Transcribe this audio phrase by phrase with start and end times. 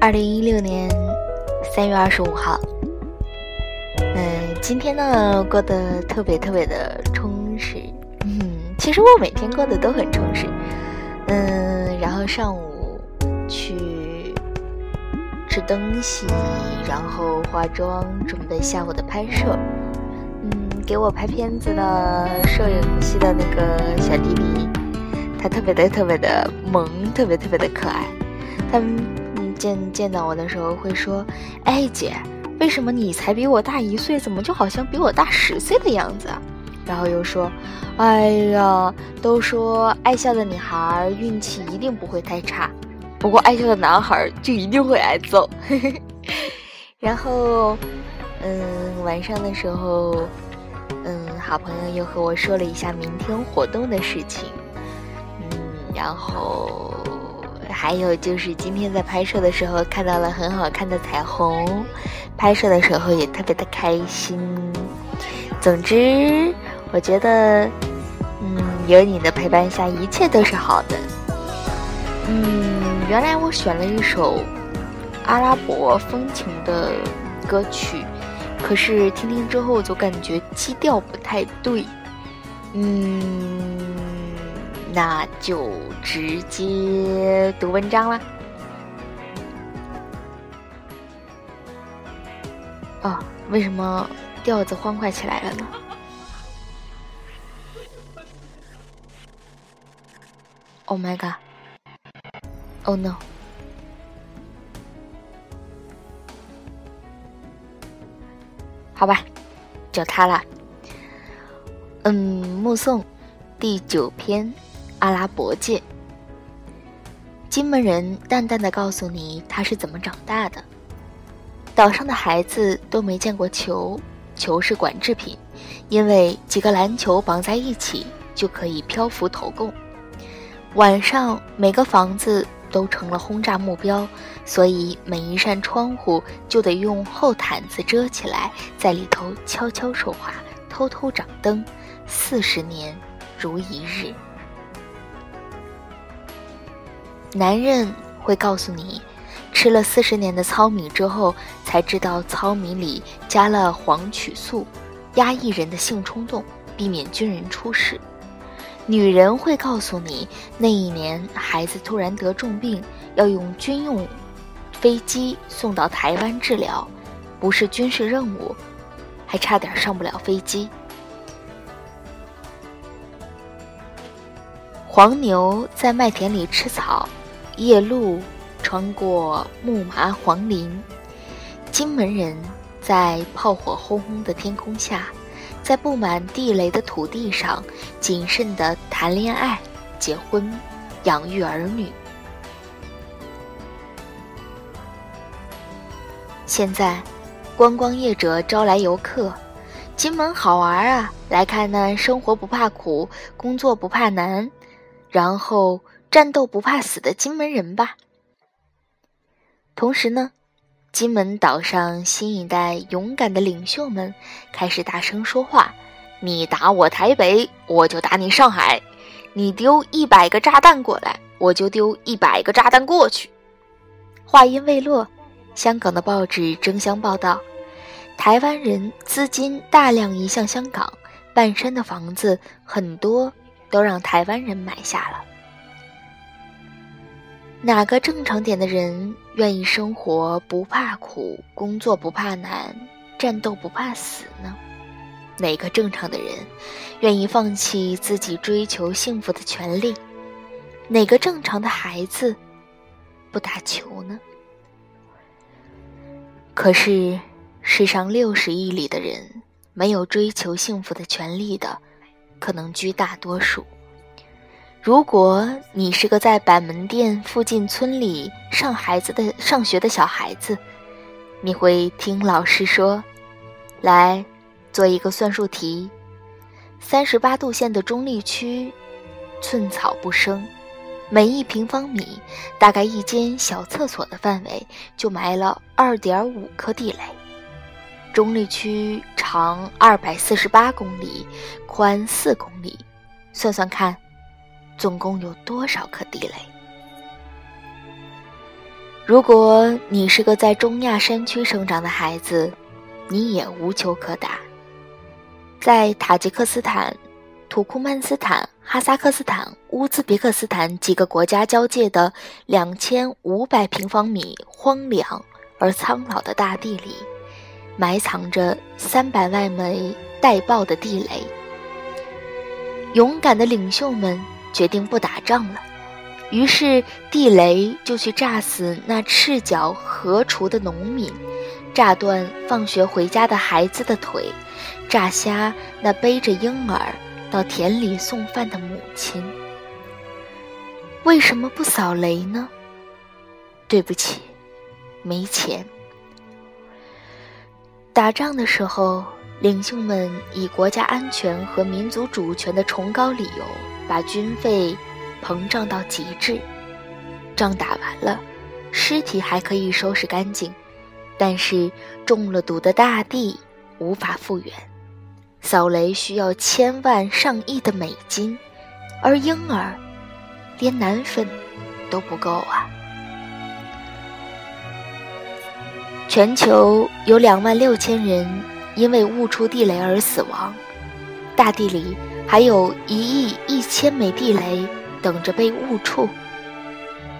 [0.00, 0.88] 二零一六年
[1.74, 2.60] 三月二十五号，
[4.66, 7.76] 今天呢过得特别特别的充实，
[8.24, 8.40] 嗯，
[8.78, 10.46] 其实我每天过得都很充实，
[11.26, 12.98] 嗯，然后上午
[13.46, 14.34] 去
[15.50, 16.26] 吃东西，
[16.88, 19.54] 然后化妆，准备下午的拍摄，
[20.44, 20.50] 嗯，
[20.86, 24.68] 给我拍片子的摄影系的那个小弟弟，
[25.38, 28.06] 他特别的特别的萌，特别特别的可爱，
[28.72, 28.96] 他们。
[29.56, 31.24] 见见到我的时候会说
[31.64, 32.12] ：“哎，姐，
[32.64, 36.28] 为什么你才比我大一岁，怎么就好像比我大十岁的样子？”
[36.86, 37.52] 然后又说
[38.00, 42.70] ：“哎呀，都说爱笑的女孩运气一定不会太差，
[43.18, 45.46] 不过爱笑的男孩就一定会挨揍。
[46.98, 47.76] ”然后，
[48.42, 50.26] 嗯，晚上的时候，
[51.04, 54.48] 嗯，好朋友又和我说了一下明天活动的事情，
[55.38, 55.58] 嗯，
[55.94, 56.93] 然后。
[57.74, 61.84] 还有就是今天在拍摄的时候看到了很好看的彩虹，
[62.36, 64.38] 拍摄的时候也特别的开心。
[65.60, 66.54] 总之，
[66.92, 67.68] 我觉得，
[68.40, 70.96] 嗯，有你的陪伴下，一切都是好的。
[72.28, 72.72] 嗯，
[73.10, 74.40] 原来我选了一首
[75.26, 76.92] 阿拉伯风情的
[77.46, 78.04] 歌曲，
[78.62, 81.84] 可是听听之后就感觉基调不太对。
[82.72, 83.83] 嗯。
[84.94, 85.72] 那就
[86.04, 88.20] 直接读文章了。
[93.02, 93.18] 哦，
[93.50, 94.08] 为什么
[94.44, 95.66] 调子欢快起来了呢
[100.84, 101.34] ？Oh my god!
[102.84, 103.16] Oh no!
[108.94, 109.24] 好吧，
[109.90, 110.40] 就他了。
[112.04, 112.14] 嗯，
[112.62, 113.04] 目送
[113.58, 114.54] 第九篇。
[115.04, 115.82] 阿拉伯界，
[117.50, 120.64] 金门人淡淡的告诉你他是怎么长大的。
[121.74, 124.00] 岛上的孩子都没见过球，
[124.34, 125.36] 球是管制品，
[125.90, 129.70] 因为几个篮球绑在一起就可以漂浮投供。
[130.72, 134.08] 晚上每个房子都成了轰炸目标，
[134.46, 140.32] 所以每一扇窗户就得用厚毯子遮起来，在里头悄悄说话，
[140.70, 141.62] 偷偷掌灯。
[142.06, 142.98] 四十年
[143.38, 144.14] 如一日。
[147.36, 149.02] 男人会告诉你，
[149.52, 151.34] 吃了四十年的糙米之后，
[151.64, 154.64] 才知道糙米里加了黄曲素，
[155.16, 156.44] 压抑人的性冲动，
[156.76, 158.00] 避免军人出事。
[158.86, 160.28] 女人会告诉你，
[160.58, 162.80] 那一年孩子突然得重病，
[163.16, 164.06] 要用军用
[164.70, 166.86] 飞机送到台湾治疗，
[167.40, 168.54] 不是军事任务，
[169.26, 170.68] 还差点上不了飞机。
[174.86, 177.08] 黄牛在麦田里吃草。
[177.56, 178.20] 夜路
[178.62, 180.68] 穿过木麻黄林，
[181.70, 182.36] 金门人
[182.80, 185.06] 在炮火轰轰的天空下，
[185.62, 187.62] 在布满地雷的土地上，
[188.00, 189.58] 谨慎地谈恋爱、
[190.00, 190.52] 结婚、
[191.04, 191.92] 养育儿女。
[196.46, 197.00] 现在，
[197.56, 199.32] 观光业者招来游客，
[199.96, 201.12] 金门好玩啊！
[201.28, 204.50] 来看那生活不怕苦，工作不怕难，
[205.08, 205.80] 然后。
[206.14, 207.96] 战斗不怕死的金门人吧。
[209.74, 210.30] 同时呢，
[210.92, 214.14] 金门岛上新一代勇敢的领袖们
[214.52, 215.74] 开始大声说话
[216.22, 218.80] ：“你打我台北，我就打你上海；
[219.32, 223.28] 你丢一百个炸弹过来，我就丢一百个炸弹过去。”
[224.24, 225.08] 话音未落，
[225.56, 227.40] 香港的报纸争相报道：
[228.16, 230.92] 台湾人资金大量移向香港，
[231.34, 233.32] 半山的房子很多
[233.68, 235.24] 都让台湾人买下了。
[237.66, 242.76] 哪个正常点的人愿意生活不怕苦，工作不怕难，
[243.18, 244.54] 战斗不怕死呢？
[245.38, 246.28] 哪个正常的人
[247.00, 249.94] 愿意放弃自己追求幸福的权利？
[250.88, 252.36] 哪个正常的孩子
[253.32, 254.20] 不打球呢？
[256.52, 257.18] 可是
[257.62, 261.78] 世上六十亿里的人，没有追求幸福的权利的，
[262.38, 263.64] 可能居大多数。
[264.84, 270.58] 如果你是个在板门店附近村里上孩子的上学的小孩子，
[271.40, 273.02] 你会听老师说
[273.80, 274.22] ：“来，
[274.74, 275.88] 做一个算术题。
[276.80, 278.70] 三十八度线的中立区，
[279.40, 280.46] 寸草不生，
[281.08, 282.20] 每一平方米
[282.58, 284.66] 大概一间小厕所的范围
[284.98, 286.98] 就埋了二点五颗地雷。
[288.12, 291.26] 中立区长二百四十八公里，
[291.66, 292.78] 宽四公里，
[293.32, 293.96] 算算看，
[294.76, 296.34] 总共有多少颗地雷？”
[299.06, 302.50] 如果你是个在中亚山区生长的孩子，
[303.08, 304.38] 你也无球可打。
[305.60, 306.94] 在塔吉克斯坦、
[307.50, 312.10] 土库曼斯坦、哈萨克斯坦、乌兹别克斯坦几个国家交界的
[312.46, 315.22] 两千五百平方米荒凉
[315.58, 316.96] 而苍老的大地里，
[317.76, 321.22] 埋藏着三百万枚待爆的地雷。
[322.94, 324.18] 勇敢的领袖们
[324.54, 325.60] 决定不打仗了。
[326.30, 331.12] 于是地雷就去炸死那赤脚河锄的农民，
[331.74, 334.24] 炸断放学回家的孩子的腿，
[334.88, 335.52] 炸瞎
[335.82, 336.94] 那背着婴儿
[337.30, 339.22] 到田里送饭的母亲。
[341.04, 342.48] 为什么不扫雷呢？
[343.68, 344.22] 对不起，
[345.02, 345.64] 没钱。
[347.92, 349.04] 打仗的时候，
[349.44, 353.44] 领袖们以国家安全和民族主权的崇高理由，
[353.86, 354.74] 把军费。
[355.22, 356.38] 膨胀到极致，
[357.34, 358.20] 仗打完了，
[358.72, 360.52] 尸体还可以收拾干净，
[361.16, 361.70] 但是
[362.04, 363.38] 中了毒的大地
[363.78, 364.52] 无法复原，
[365.40, 368.38] 扫雷需要千万上亿的美金，
[369.02, 369.74] 而婴儿
[370.58, 371.26] 连奶粉
[371.88, 372.68] 都不够啊！
[376.06, 378.28] 全球有两万六千人
[378.76, 380.54] 因为误触地雷而死亡，
[381.34, 384.66] 大地里还有一亿一千枚地雷。
[385.02, 386.08] 等着被误触，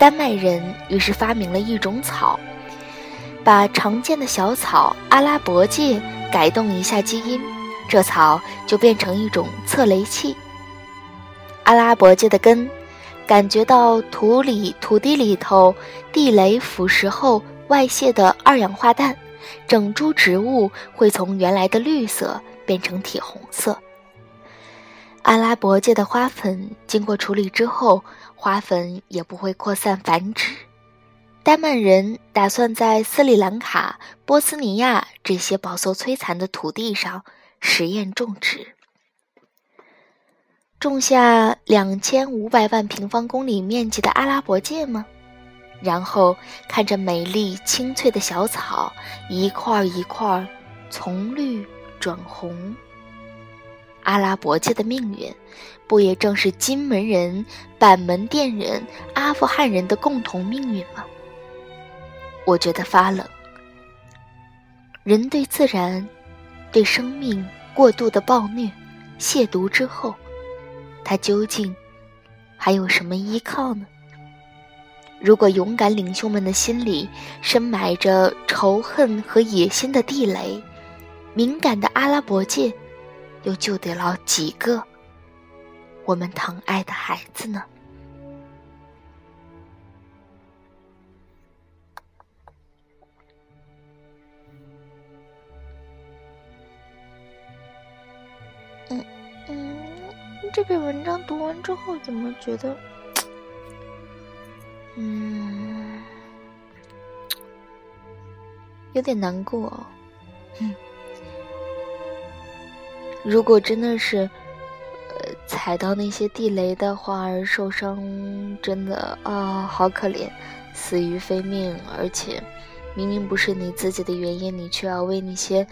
[0.00, 2.36] 丹麦人于是发明了一种草，
[3.44, 6.02] 把常见的小草阿拉伯芥
[6.32, 7.40] 改动一下基因，
[7.88, 10.34] 这草就变成一种测雷器。
[11.62, 12.68] 阿拉伯芥的根
[13.28, 15.72] 感觉到土里土地里头
[16.12, 19.16] 地雷腐蚀后外泄的二氧化氮，
[19.66, 23.78] 整株植物会从原来的绿色变成铁红色。
[25.22, 28.02] 阿拉伯界的花粉经过处理之后，
[28.34, 30.54] 花粉也不会扩散繁殖。
[31.42, 37.24] 丹麦人打算在斯里兰卡、波斯尼亚这些饱受摧残的土地上
[37.60, 38.74] 实验种植，
[40.78, 45.06] 种下两千五百万平方公里面积的阿拉伯芥吗？
[45.80, 46.36] 然后
[46.68, 48.92] 看着美丽青翠的小草
[49.28, 50.46] 一块一块
[50.90, 51.66] 从绿
[52.00, 52.74] 转红。
[54.04, 55.34] 阿拉伯界的命运，
[55.86, 57.44] 不也正是金门人、
[57.78, 58.82] 板门店人、
[59.14, 61.04] 阿富汗人的共同命运吗？
[62.46, 63.26] 我觉得发冷。
[65.04, 66.06] 人对自然、
[66.72, 68.70] 对生命过度的暴虐、
[69.18, 70.14] 亵渎之后，
[71.04, 71.74] 他究竟
[72.56, 73.86] 还有什么依靠呢？
[75.20, 77.08] 如果勇敢领袖们的心里
[77.42, 80.62] 深埋着仇恨和野心的地雷，
[81.34, 82.72] 敏感的阿拉伯界。
[83.44, 84.82] 又救得了几个
[86.04, 87.62] 我们疼爱的孩子呢？
[98.90, 99.04] 嗯
[99.46, 99.76] 嗯，
[100.52, 102.76] 这篇文章读完之后，怎么觉得，
[105.00, 106.02] 嗯，
[108.94, 109.86] 有点难过，
[110.60, 110.74] 嗯。
[113.24, 117.96] 如果真的是，呃，踩到那些地雷的话而受伤，
[118.60, 120.28] 真的啊，好可怜，
[120.72, 121.76] 死于非命。
[121.96, 122.42] 而且，
[122.96, 125.64] 明明不是你自己的原因，你却要为那些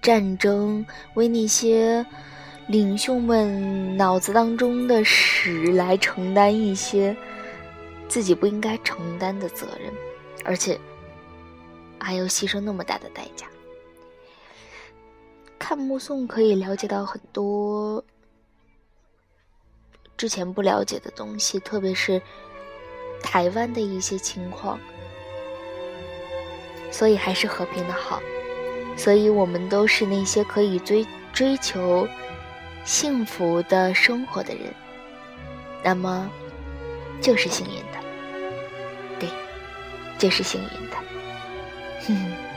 [0.00, 2.06] 战争、为那些
[2.66, 7.16] 领袖们脑子当中的屎来承担一些
[8.10, 9.90] 自己不应该承担的责任，
[10.44, 10.78] 而且
[12.00, 13.46] 还要牺牲那么大的代价。
[15.58, 18.04] 看目送可以了解到很多
[20.16, 22.20] 之前不了解的东西，特别是
[23.22, 24.80] 台湾的一些情况，
[26.90, 28.20] 所以还是和平的好。
[28.96, 32.08] 所以我们都是那些可以追追求
[32.84, 34.74] 幸福的生活的人，
[35.84, 36.28] 那么
[37.20, 37.98] 就是幸运的，
[39.18, 39.28] 对，
[40.18, 40.96] 就是幸运的，
[42.06, 42.32] 哼。